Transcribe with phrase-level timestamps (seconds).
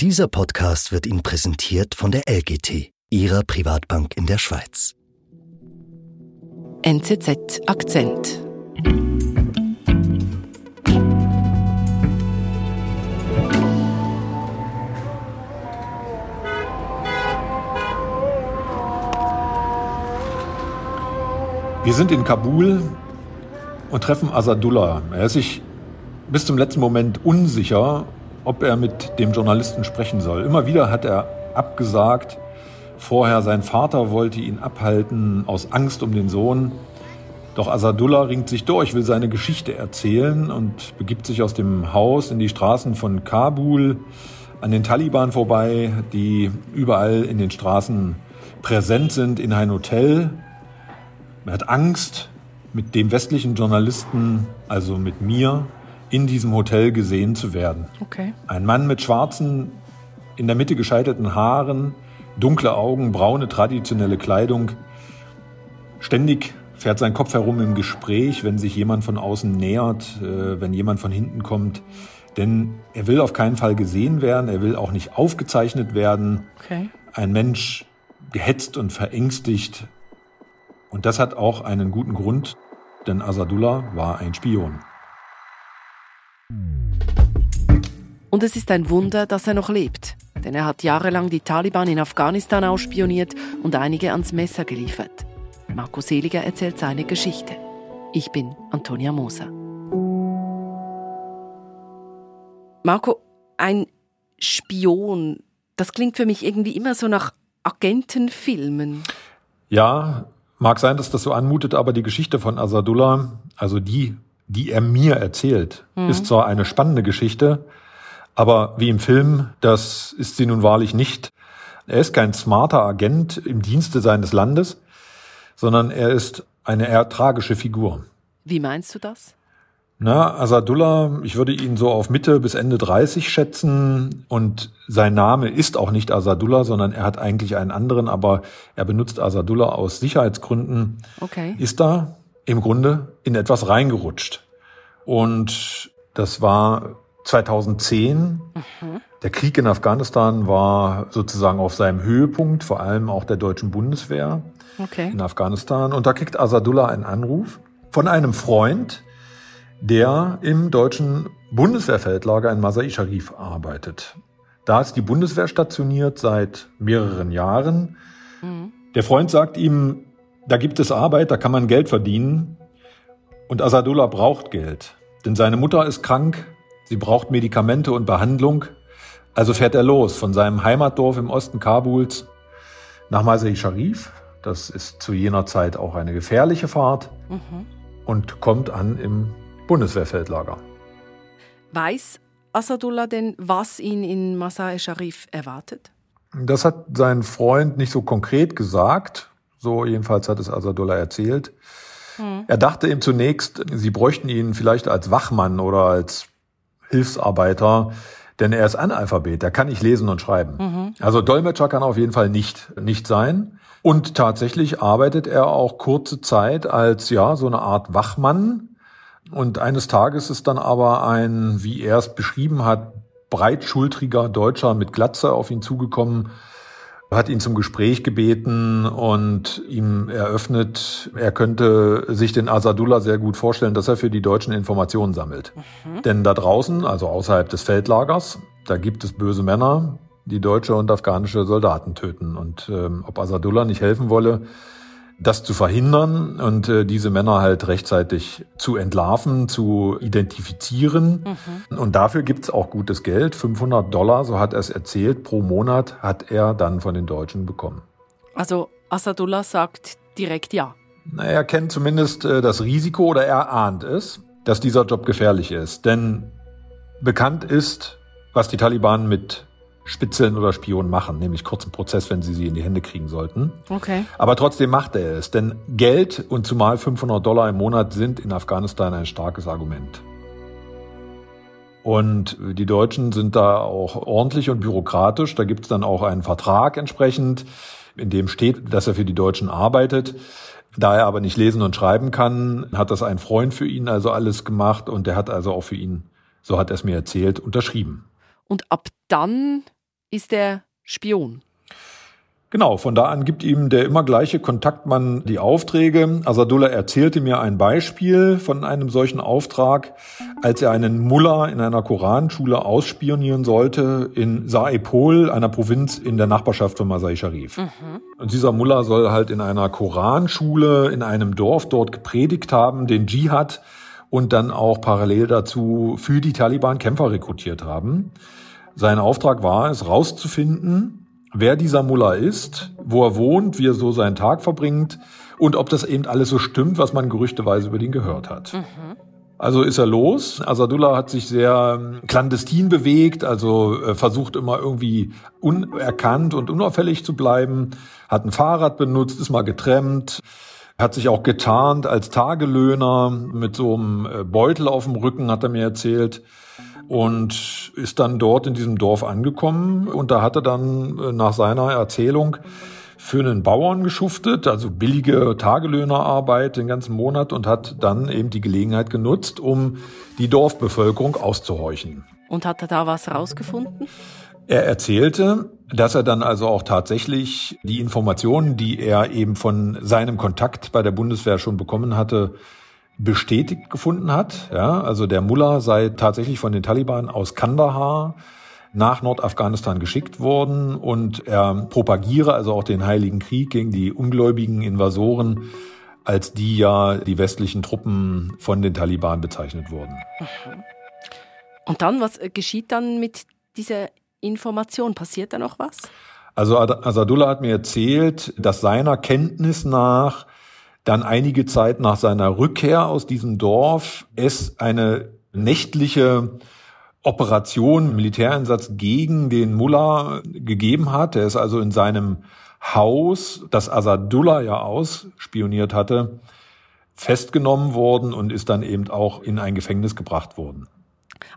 [0.00, 4.92] Dieser Podcast wird Ihnen präsentiert von der LGT, Ihrer Privatbank in der Schweiz.
[6.82, 8.38] NZZ Akzent.
[21.84, 22.82] Wir sind in Kabul
[23.90, 25.00] und treffen Asadullah.
[25.12, 25.62] Er ist sich
[26.30, 28.04] bis zum letzten Moment unsicher,
[28.46, 30.44] ob er mit dem Journalisten sprechen soll.
[30.44, 32.38] Immer wieder hat er abgesagt.
[32.96, 36.70] Vorher sein Vater wollte ihn abhalten aus Angst um den Sohn.
[37.56, 42.30] Doch Asadullah ringt sich durch, will seine Geschichte erzählen und begibt sich aus dem Haus
[42.30, 43.98] in die Straßen von Kabul
[44.60, 48.14] an den Taliban vorbei, die überall in den Straßen
[48.62, 50.30] präsent sind, in ein Hotel.
[51.46, 52.28] Er hat Angst,
[52.72, 55.66] mit dem westlichen Journalisten, also mit mir,
[56.10, 57.86] in diesem Hotel gesehen zu werden.
[58.00, 58.32] Okay.
[58.46, 59.72] Ein Mann mit schwarzen,
[60.36, 61.94] in der Mitte gescheitelten Haaren,
[62.38, 64.72] dunkle Augen, braune traditionelle Kleidung.
[65.98, 70.72] Ständig fährt sein Kopf herum im Gespräch, wenn sich jemand von außen nähert, äh, wenn
[70.72, 71.82] jemand von hinten kommt.
[72.36, 76.46] Denn er will auf keinen Fall gesehen werden, er will auch nicht aufgezeichnet werden.
[76.58, 76.90] Okay.
[77.14, 77.86] Ein Mensch
[78.32, 79.86] gehetzt und verängstigt.
[80.90, 82.56] Und das hat auch einen guten Grund,
[83.06, 84.80] denn Asadullah war ein Spion.
[88.36, 90.14] Und es ist ein Wunder, dass er noch lebt.
[90.44, 95.24] Denn er hat jahrelang die Taliban in Afghanistan ausspioniert und einige ans Messer geliefert.
[95.74, 97.54] Marco Seliger erzählt seine Geschichte.
[98.12, 99.46] Ich bin Antonia Moser.
[102.82, 103.22] Marco,
[103.56, 103.86] ein
[104.38, 105.38] Spion,
[105.76, 109.02] das klingt für mich irgendwie immer so nach Agentenfilmen.
[109.70, 110.26] Ja,
[110.58, 114.14] mag sein, dass das so anmutet, aber die Geschichte von Asadullah, also die,
[114.46, 116.10] die er mir erzählt, mhm.
[116.10, 117.64] ist zwar eine spannende Geschichte,
[118.36, 121.30] aber wie im Film, das ist sie nun wahrlich nicht.
[121.88, 124.76] Er ist kein smarter Agent im Dienste seines Landes,
[125.56, 128.04] sondern er ist eine eher tragische Figur.
[128.44, 129.34] Wie meinst du das?
[129.98, 135.48] Na, Asadullah, ich würde ihn so auf Mitte bis Ende 30 schätzen und sein Name
[135.48, 138.42] ist auch nicht Asadullah, sondern er hat eigentlich einen anderen, aber
[138.74, 140.98] er benutzt Asadullah aus Sicherheitsgründen.
[141.20, 141.54] Okay.
[141.58, 144.44] Ist da im Grunde in etwas reingerutscht.
[145.06, 148.40] Und das war 2010.
[148.54, 149.00] Mhm.
[149.22, 154.42] Der Krieg in Afghanistan war sozusagen auf seinem Höhepunkt, vor allem auch der deutschen Bundeswehr
[154.78, 155.10] okay.
[155.10, 155.92] in Afghanistan.
[155.92, 157.60] Und da kriegt Asadullah einen Anruf
[157.90, 159.02] von einem Freund,
[159.80, 164.16] der im deutschen Bundeswehrfeldlager in Masai Sharif arbeitet.
[164.64, 167.96] Da ist die Bundeswehr stationiert seit mehreren Jahren.
[168.42, 168.72] Mhm.
[168.94, 170.04] Der Freund sagt ihm,
[170.46, 172.56] da gibt es Arbeit, da kann man Geld verdienen.
[173.48, 174.94] Und Asadullah braucht Geld.
[175.24, 176.46] Denn seine Mutter ist krank,
[176.86, 178.64] sie braucht Medikamente und Behandlung.
[179.34, 182.26] Also fährt er los von seinem Heimatdorf im Osten Kabuls
[183.10, 184.12] nach Masai Sharif.
[184.42, 187.10] Das ist zu jener Zeit auch eine gefährliche Fahrt.
[187.28, 187.66] Mhm.
[188.04, 189.34] Und kommt an im
[189.66, 190.58] Bundeswehrfeldlager.
[191.72, 192.20] Weiß
[192.52, 195.90] Asadullah denn, was ihn in Masai Sharif erwartet?
[196.40, 199.30] Das hat sein Freund nicht so konkret gesagt.
[199.58, 201.52] So jedenfalls hat es Asadullah erzählt.
[202.16, 202.44] Hm.
[202.46, 206.28] Er dachte ihm zunächst, sie bräuchten ihn vielleicht als Wachmann oder als
[206.90, 207.92] Hilfsarbeiter,
[208.40, 210.56] denn er ist Analphabet, er kann nicht lesen und schreiben.
[210.58, 210.94] Mhm.
[211.00, 213.58] Also Dolmetscher kann auf jeden Fall nicht, nicht sein.
[213.82, 218.70] Und tatsächlich arbeitet er auch kurze Zeit als, ja, so eine Art Wachmann
[219.30, 222.92] und eines Tages ist dann aber ein, wie er es beschrieben hat,
[223.30, 226.30] breitschultriger Deutscher mit Glatze auf ihn zugekommen,
[227.10, 233.36] hat ihn zum Gespräch gebeten und ihm eröffnet, er könnte sich den Asadullah sehr gut
[233.36, 235.52] vorstellen, dass er für die Deutschen Informationen sammelt.
[235.84, 236.02] Mhm.
[236.02, 240.90] Denn da draußen, also außerhalb des Feldlagers, da gibt es böse Männer, die deutsche und
[240.90, 242.36] afghanische Soldaten töten.
[242.36, 244.42] Und ähm, ob Asadullah nicht helfen wolle,
[245.18, 251.24] das zu verhindern und äh, diese Männer halt rechtzeitig zu entlarven, zu identifizieren.
[251.70, 251.78] Mhm.
[251.78, 253.34] Und dafür gibt's auch gutes Geld.
[253.34, 257.46] 500 Dollar, so hat er es erzählt, pro Monat hat er dann von den Deutschen
[257.46, 257.82] bekommen.
[258.34, 260.74] Also Assadullah sagt direkt ja.
[261.18, 265.86] Er kennt zumindest äh, das Risiko oder er ahnt es, dass dieser Job gefährlich ist.
[265.86, 266.30] Denn
[267.00, 267.98] bekannt ist,
[268.34, 269.46] was die Taliban mit
[269.86, 273.52] Spitzeln oder Spionen machen, nämlich kurzen Prozess, wenn sie sie in die Hände kriegen sollten.
[273.68, 274.04] Okay.
[274.18, 278.32] Aber trotzdem macht er es, denn Geld und zumal 500 Dollar im Monat sind in
[278.32, 280.02] Afghanistan ein starkes Argument.
[281.84, 285.36] Und die Deutschen sind da auch ordentlich und bürokratisch.
[285.36, 287.46] Da gibt es dann auch einen Vertrag entsprechend,
[287.96, 290.16] in dem steht, dass er für die Deutschen arbeitet.
[290.76, 294.10] Da er aber nicht lesen und schreiben kann, hat das ein Freund für ihn also
[294.10, 296.02] alles gemacht und der hat also auch für ihn,
[296.42, 298.04] so hat er es mir erzählt, unterschrieben.
[298.48, 299.62] Und ab dann
[300.16, 301.42] ist er Spion.
[302.48, 306.22] Genau, von da an gibt ihm der immer gleiche Kontaktmann die Aufträge.
[306.24, 309.94] Asadullah erzählte mir ein Beispiel von einem solchen Auftrag,
[310.42, 316.28] als er einen Mullah in einer Koranschule ausspionieren sollte in Saepol, einer Provinz in der
[316.28, 317.58] Nachbarschaft von Masai Sharif.
[317.58, 318.00] Mhm.
[318.16, 323.06] Und dieser Mullah soll halt in einer Koranschule in einem Dorf dort gepredigt haben, den
[323.06, 323.60] Dschihad
[324.08, 328.12] und dann auch parallel dazu für die Taliban Kämpfer rekrutiert haben.
[328.78, 333.90] Sein Auftrag war es, rauszufinden, wer dieser Mullah ist, wo er wohnt, wie er so
[333.90, 334.98] seinen Tag verbringt
[335.38, 338.52] und ob das eben alles so stimmt, was man gerüchteweise über den gehört hat.
[338.52, 338.96] Mhm.
[339.38, 340.42] Also ist er los.
[340.46, 347.02] Asadullah hat sich sehr ähm, clandestin bewegt, also äh, versucht immer irgendwie unerkannt und unauffällig
[347.02, 347.70] zu bleiben,
[348.10, 350.20] hat ein Fahrrad benutzt, ist mal getrennt,
[350.78, 355.42] hat sich auch getarnt als Tagelöhner mit so einem äh, Beutel auf dem Rücken, hat
[355.44, 356.22] er mir erzählt
[356.88, 361.32] und ist dann dort in diesem Dorf angekommen und da hat er dann äh, nach
[361.32, 362.36] seiner Erzählung
[362.96, 368.40] für einen Bauern geschuftet, also billige Tagelöhnerarbeit den ganzen Monat und hat dann eben die
[368.40, 369.78] Gelegenheit genutzt, um
[370.18, 372.04] die Dorfbevölkerung auszuhorchen.
[372.28, 373.86] Und hat er da was rausgefunden?
[374.48, 380.16] Er erzählte, dass er dann also auch tatsächlich die Informationen, die er eben von seinem
[380.16, 382.34] Kontakt bei der Bundeswehr schon bekommen hatte,
[382.98, 384.50] bestätigt gefunden hat.
[384.52, 388.14] Ja, also der Mullah sei tatsächlich von den Taliban aus Kandahar
[388.72, 394.62] nach Nordafghanistan geschickt worden und er propagiere also auch den Heiligen Krieg gegen die ungläubigen
[394.62, 395.50] Invasoren,
[396.04, 399.94] als die ja die westlichen Truppen von den Taliban bezeichnet wurden.
[401.64, 403.26] Und dann, was geschieht dann mit
[403.56, 403.88] dieser
[404.20, 404.94] Information?
[404.94, 405.78] Passiert da noch was?
[406.34, 410.26] Also Asadullah hat mir erzählt, dass seiner Kenntnis nach
[410.86, 416.38] dann einige Zeit nach seiner Rückkehr aus diesem Dorf es eine nächtliche
[417.02, 421.16] Operation, Militäreinsatz gegen den Mullah gegeben hat.
[421.16, 422.18] Er ist also in seinem
[422.62, 426.20] Haus, das Asadullah ja ausspioniert hatte,
[426.94, 430.68] festgenommen worden und ist dann eben auch in ein Gefängnis gebracht worden.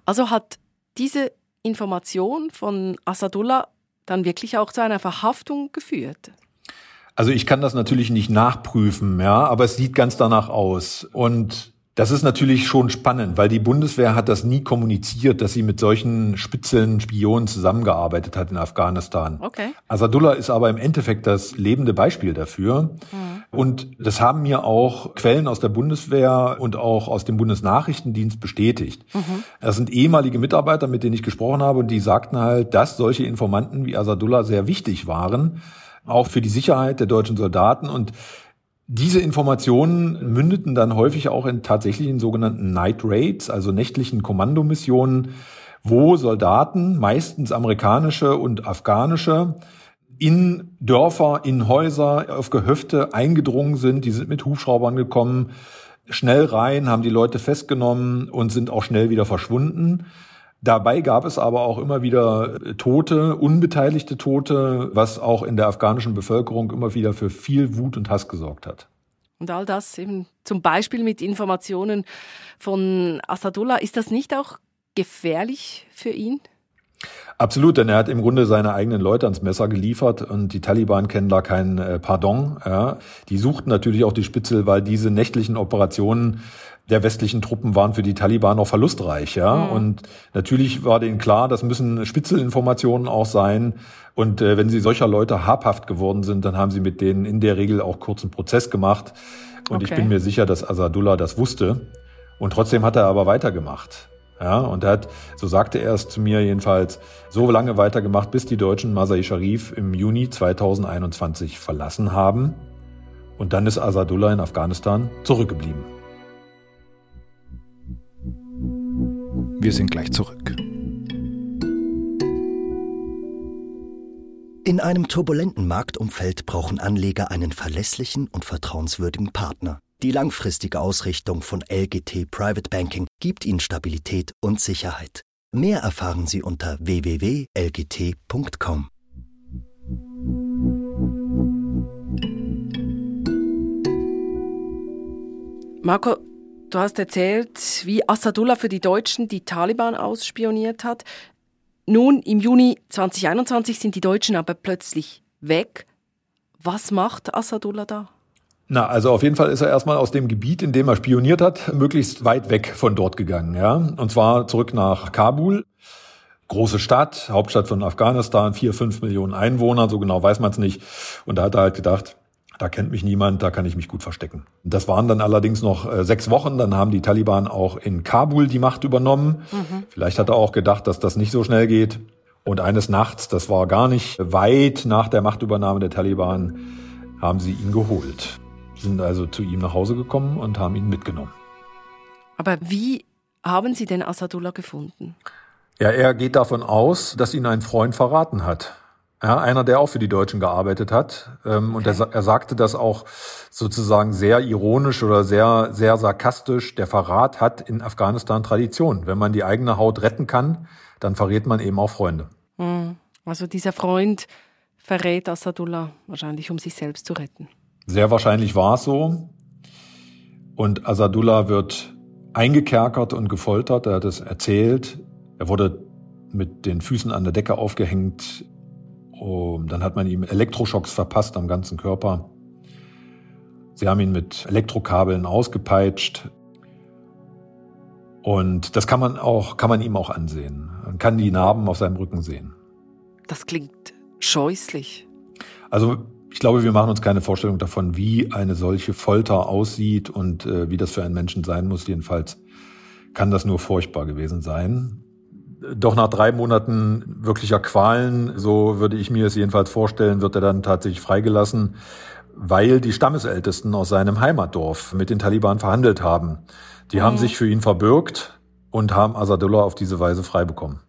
[0.05, 0.59] Also hat
[0.99, 1.31] diese
[1.63, 3.67] Information von Asadullah
[4.05, 6.31] dann wirklich auch zu einer Verhaftung geführt?
[7.19, 11.03] Also ich kann das natürlich nicht nachprüfen, ja, aber es sieht ganz danach aus.
[11.11, 15.61] Und das ist natürlich schon spannend, weil die Bundeswehr hat das nie kommuniziert, dass sie
[15.61, 19.39] mit solchen Spitzeln Spionen zusammengearbeitet hat in Afghanistan.
[19.41, 19.71] Okay.
[19.89, 22.83] Asadullah ist aber im Endeffekt das lebende Beispiel dafür.
[23.11, 23.43] Mhm.
[23.51, 29.03] Und das haben mir auch Quellen aus der Bundeswehr und auch aus dem Bundesnachrichtendienst bestätigt.
[29.13, 29.43] Mhm.
[29.59, 33.25] Das sind ehemalige Mitarbeiter, mit denen ich gesprochen habe, und die sagten halt, dass solche
[33.25, 35.61] Informanten wie Asadullah sehr wichtig waren
[36.09, 37.89] auch für die Sicherheit der deutschen Soldaten.
[37.89, 38.11] Und
[38.87, 45.35] diese Informationen mündeten dann häufig auch in tatsächlichen sogenannten Night Raids, also nächtlichen Kommandomissionen,
[45.83, 49.55] wo Soldaten, meistens amerikanische und afghanische,
[50.17, 54.05] in Dörfer, in Häuser, auf Gehöfte eingedrungen sind.
[54.05, 55.51] Die sind mit Hubschraubern gekommen,
[56.09, 60.05] schnell rein, haben die Leute festgenommen und sind auch schnell wieder verschwunden.
[60.61, 66.13] Dabei gab es aber auch immer wieder Tote, unbeteiligte Tote, was auch in der afghanischen
[66.13, 68.87] Bevölkerung immer wieder für viel Wut und Hass gesorgt hat.
[69.39, 72.03] Und all das eben zum Beispiel mit Informationen
[72.57, 73.77] von Asadullah.
[73.77, 74.59] Ist das nicht auch
[74.95, 76.41] gefährlich für ihn?
[77.37, 81.07] Absolut, denn er hat im Grunde seine eigenen Leute ans Messer geliefert und die Taliban
[81.07, 82.57] kennen da kein äh, Pardon.
[82.65, 82.97] Ja.
[83.29, 86.41] Die suchten natürlich auch die Spitzel, weil diese nächtlichen Operationen
[86.89, 89.55] der westlichen Truppen waren für die Taliban auch verlustreich, ja.
[89.55, 89.69] Mhm.
[89.71, 90.01] Und
[90.33, 93.75] natürlich war denen klar, das müssen Spitzelinformationen auch sein.
[94.15, 97.39] Und äh, wenn sie solcher Leute habhaft geworden sind, dann haben sie mit denen in
[97.39, 99.13] der Regel auch kurzen Prozess gemacht.
[99.69, 99.85] Und okay.
[99.85, 101.87] ich bin mir sicher, dass Asadullah das wusste.
[102.39, 104.09] Und trotzdem hat er aber weitergemacht.
[104.41, 108.45] Ja, und er hat, so sagte er es zu mir jedenfalls, so lange weitergemacht, bis
[108.45, 112.55] die Deutschen Masai Sharif im Juni 2021 verlassen haben.
[113.37, 115.98] Und dann ist Asadullah in Afghanistan zurückgeblieben.
[119.61, 120.55] Wir sind gleich zurück.
[124.63, 129.79] In einem turbulenten Marktumfeld brauchen Anleger einen verlässlichen und vertrauenswürdigen Partner.
[130.01, 135.23] Die langfristige Ausrichtung von LGT Private Banking gibt Ihnen Stabilität und Sicherheit.
[135.51, 137.49] Mehr erfahren Sie unter www.lgt.com.
[145.81, 146.17] Marco,
[146.69, 151.03] Du hast erzählt, wie Assadullah für die Deutschen die Taliban ausspioniert hat.
[151.87, 155.87] Nun, im Juni 2021 sind die Deutschen aber plötzlich weg.
[156.61, 158.09] Was macht Assadullah da?
[158.67, 161.41] Na, also auf jeden Fall ist er erstmal aus dem Gebiet, in dem er spioniert
[161.41, 163.73] hat, möglichst weit weg von dort gegangen, ja.
[163.73, 165.65] Und zwar zurück nach Kabul.
[166.49, 170.83] große Stadt, Hauptstadt von Afghanistan, vier, fünf Millionen Einwohner, so genau weiß man es nicht.
[171.25, 172.18] Und da hat er halt gedacht,
[172.59, 174.45] da kennt mich niemand, da kann ich mich gut verstecken.
[174.63, 178.47] Das waren dann allerdings noch äh, sechs Wochen, dann haben die Taliban auch in Kabul
[178.47, 179.43] die Macht übernommen.
[179.51, 179.83] Mhm.
[179.89, 181.99] Vielleicht hat er auch gedacht, dass das nicht so schnell geht.
[182.43, 186.59] Und eines Nachts, das war gar nicht weit nach der Machtübernahme der Taliban,
[187.21, 188.39] haben sie ihn geholt.
[188.75, 191.31] Sind also zu ihm nach Hause gekommen und haben ihn mitgenommen.
[192.37, 193.05] Aber wie
[193.43, 195.15] haben Sie denn Asadullah gefunden?
[195.79, 198.75] Ja, er geht davon aus, dass ihn ein Freund verraten hat.
[199.21, 201.37] Ja, einer, der auch für die Deutschen gearbeitet hat.
[201.45, 201.89] Ähm, okay.
[201.89, 203.03] Und er, er, sagte das auch
[203.51, 206.75] sozusagen sehr ironisch oder sehr, sehr sarkastisch.
[206.75, 209.07] Der Verrat hat in Afghanistan Tradition.
[209.07, 210.67] Wenn man die eigene Haut retten kann,
[211.01, 212.29] dann verrät man eben auch Freunde.
[212.57, 212.95] Hm.
[213.25, 214.27] Also dieser Freund
[214.77, 217.49] verrät Asadullah wahrscheinlich, um sich selbst zu retten.
[217.85, 219.29] Sehr wahrscheinlich war es so.
[220.55, 221.93] Und Asadullah wird
[222.33, 223.85] eingekerkert und gefoltert.
[223.85, 224.99] Er hat es erzählt.
[225.39, 225.85] Er wurde
[226.31, 228.45] mit den Füßen an der Decke aufgehängt.
[229.19, 232.29] Dann hat man ihm Elektroschocks verpasst am ganzen Körper.
[233.75, 236.29] Sie haben ihn mit Elektrokabeln ausgepeitscht.
[238.23, 240.69] Und das kann man auch, kann man ihm auch ansehen.
[240.85, 242.53] Man kann die Narben auf seinem Rücken sehen.
[243.27, 245.07] Das klingt scheußlich.
[245.69, 250.45] Also ich glaube, wir machen uns keine Vorstellung davon, wie eine solche Folter aussieht und
[250.45, 251.87] äh, wie das für einen Menschen sein muss.
[251.87, 252.41] Jedenfalls
[253.13, 255.03] kann das nur furchtbar gewesen sein.
[255.75, 260.41] Doch nach drei Monaten wirklicher Qualen, so würde ich mir es jedenfalls vorstellen, wird er
[260.41, 261.75] dann tatsächlich freigelassen,
[262.33, 266.39] weil die Stammesältesten aus seinem Heimatdorf mit den Taliban verhandelt haben.
[266.91, 267.01] Die mhm.
[267.01, 268.39] haben sich für ihn verbürgt
[268.71, 270.79] und haben Asadullah auf diese Weise frei bekommen.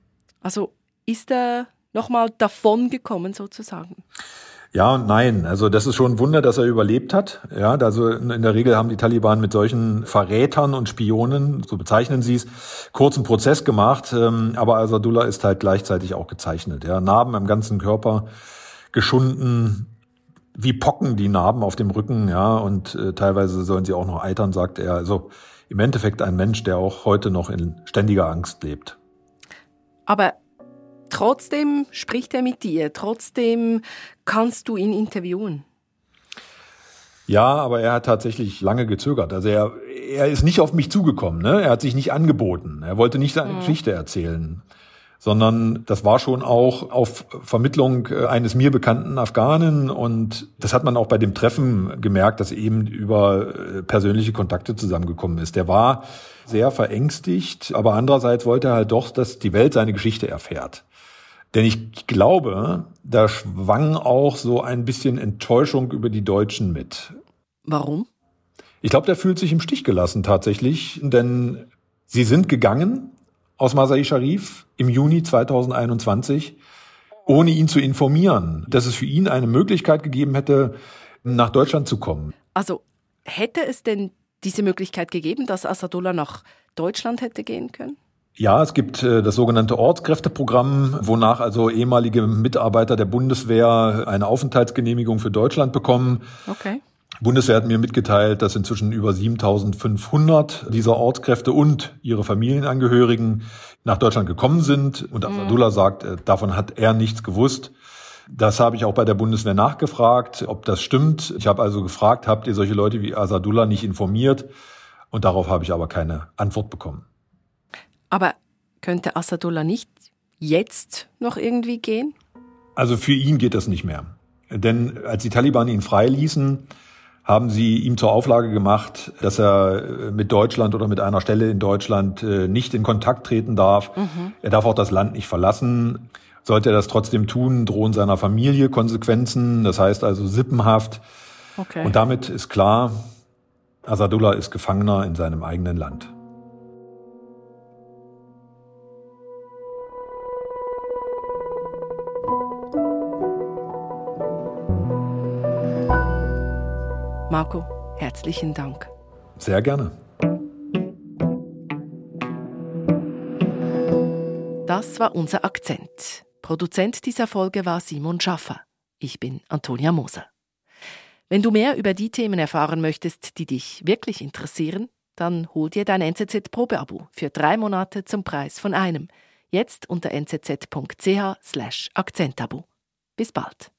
[0.40, 0.72] Also
[1.06, 4.04] ist er nochmal davon gekommen sozusagen?
[4.72, 5.46] Ja und nein.
[5.46, 7.40] Also das ist schon ein Wunder, dass er überlebt hat.
[7.56, 12.22] Ja, also in der Regel haben die Taliban mit solchen Verrätern und Spionen, so bezeichnen
[12.22, 12.46] sie es,
[12.92, 14.12] kurzen Prozess gemacht.
[14.12, 16.84] Ähm, aber Asadullah ist halt gleichzeitig auch gezeichnet.
[16.84, 18.26] Ja, Narben am ganzen Körper,
[18.92, 19.98] geschunden,
[20.56, 22.28] wie Pocken die Narben auf dem Rücken.
[22.28, 24.94] Ja, und äh, teilweise sollen sie auch noch eitern, sagt er.
[24.94, 25.30] Also
[25.68, 28.98] im Endeffekt ein Mensch, der auch heute noch in ständiger Angst lebt.
[30.06, 30.34] Aber
[31.10, 33.82] Trotzdem spricht er mit dir, trotzdem
[34.24, 35.64] kannst du ihn interviewen.
[37.26, 39.32] Ja, aber er hat tatsächlich lange gezögert.
[39.32, 39.70] Also er,
[40.10, 41.62] er ist nicht auf mich zugekommen, ne?
[41.62, 42.82] Er hat sich nicht angeboten.
[42.82, 43.58] Er wollte nicht seine mhm.
[43.58, 44.62] Geschichte erzählen.
[45.22, 50.82] Sondern das war schon auch auf Vermittlung äh, eines mir bekannten Afghanen und das hat
[50.82, 55.56] man auch bei dem Treffen gemerkt, dass eben über äh, persönliche Kontakte zusammengekommen ist.
[55.56, 56.04] Der war
[56.46, 60.84] sehr verängstigt, aber andererseits wollte er halt doch, dass die Welt seine Geschichte erfährt.
[61.54, 67.12] Denn ich glaube, da schwang auch so ein bisschen Enttäuschung über die Deutschen mit.
[67.64, 68.06] Warum?
[68.82, 71.66] Ich glaube, der fühlt sich im Stich gelassen tatsächlich, denn
[72.06, 73.10] sie sind gegangen
[73.60, 76.56] aus Masai Sharif im Juni 2021,
[77.26, 80.76] ohne ihn zu informieren, dass es für ihn eine Möglichkeit gegeben hätte,
[81.24, 82.32] nach Deutschland zu kommen.
[82.54, 82.80] Also
[83.22, 84.12] hätte es denn
[84.44, 86.42] diese Möglichkeit gegeben, dass Asadullah nach
[86.74, 87.98] Deutschland hätte gehen können?
[88.34, 95.18] Ja, es gibt äh, das sogenannte Ortskräfteprogramm, wonach also ehemalige Mitarbeiter der Bundeswehr eine Aufenthaltsgenehmigung
[95.18, 96.22] für Deutschland bekommen.
[96.46, 96.80] Okay.
[97.20, 103.42] Bundeswehr hat mir mitgeteilt, dass inzwischen über 7500 dieser Ortskräfte und ihre Familienangehörigen
[103.84, 105.10] nach Deutschland gekommen sind.
[105.12, 105.40] Und mhm.
[105.40, 107.72] Abdullah sagt, äh, davon hat er nichts gewusst.
[108.28, 111.34] Das habe ich auch bei der Bundeswehr nachgefragt, ob das stimmt.
[111.36, 114.46] Ich habe also gefragt, habt ihr solche Leute wie Asadullah nicht informiert?
[115.10, 117.04] Und darauf habe ich aber keine Antwort bekommen.
[118.08, 118.34] Aber
[118.80, 119.90] könnte Assadullah nicht
[120.38, 122.14] jetzt noch irgendwie gehen?
[122.76, 124.06] Also für ihn geht das nicht mehr.
[124.48, 126.66] Denn als die Taliban ihn freiließen,
[127.30, 131.58] haben sie ihm zur Auflage gemacht, dass er mit Deutschland oder mit einer Stelle in
[131.58, 133.96] Deutschland äh, nicht in Kontakt treten darf.
[133.96, 134.32] Mhm.
[134.42, 136.10] Er darf auch das Land nicht verlassen.
[136.42, 139.62] Sollte er das trotzdem tun, drohen seiner Familie Konsequenzen.
[139.64, 141.00] Das heißt also Sippenhaft.
[141.56, 141.84] Okay.
[141.84, 142.90] Und damit ist klar,
[143.86, 146.08] Asadullah ist Gefangener in seinem eigenen Land.
[157.40, 157.64] Marco,
[157.96, 158.86] herzlichen Dank.
[159.38, 159.92] Sehr gerne.
[164.66, 166.26] Das war unser Akzent.
[166.42, 168.60] Produzent dieser Folge war Simon Schaffer.
[168.98, 170.26] Ich bin Antonia Moser.
[171.30, 175.86] Wenn du mehr über die Themen erfahren möchtest, die dich wirklich interessieren, dann hol dir
[175.86, 179.08] dein NZZ-Probeabo für drei Monate zum Preis von einem.
[179.48, 182.64] Jetzt unter nzz.ch/akzentabo.
[183.16, 183.72] Bis bald.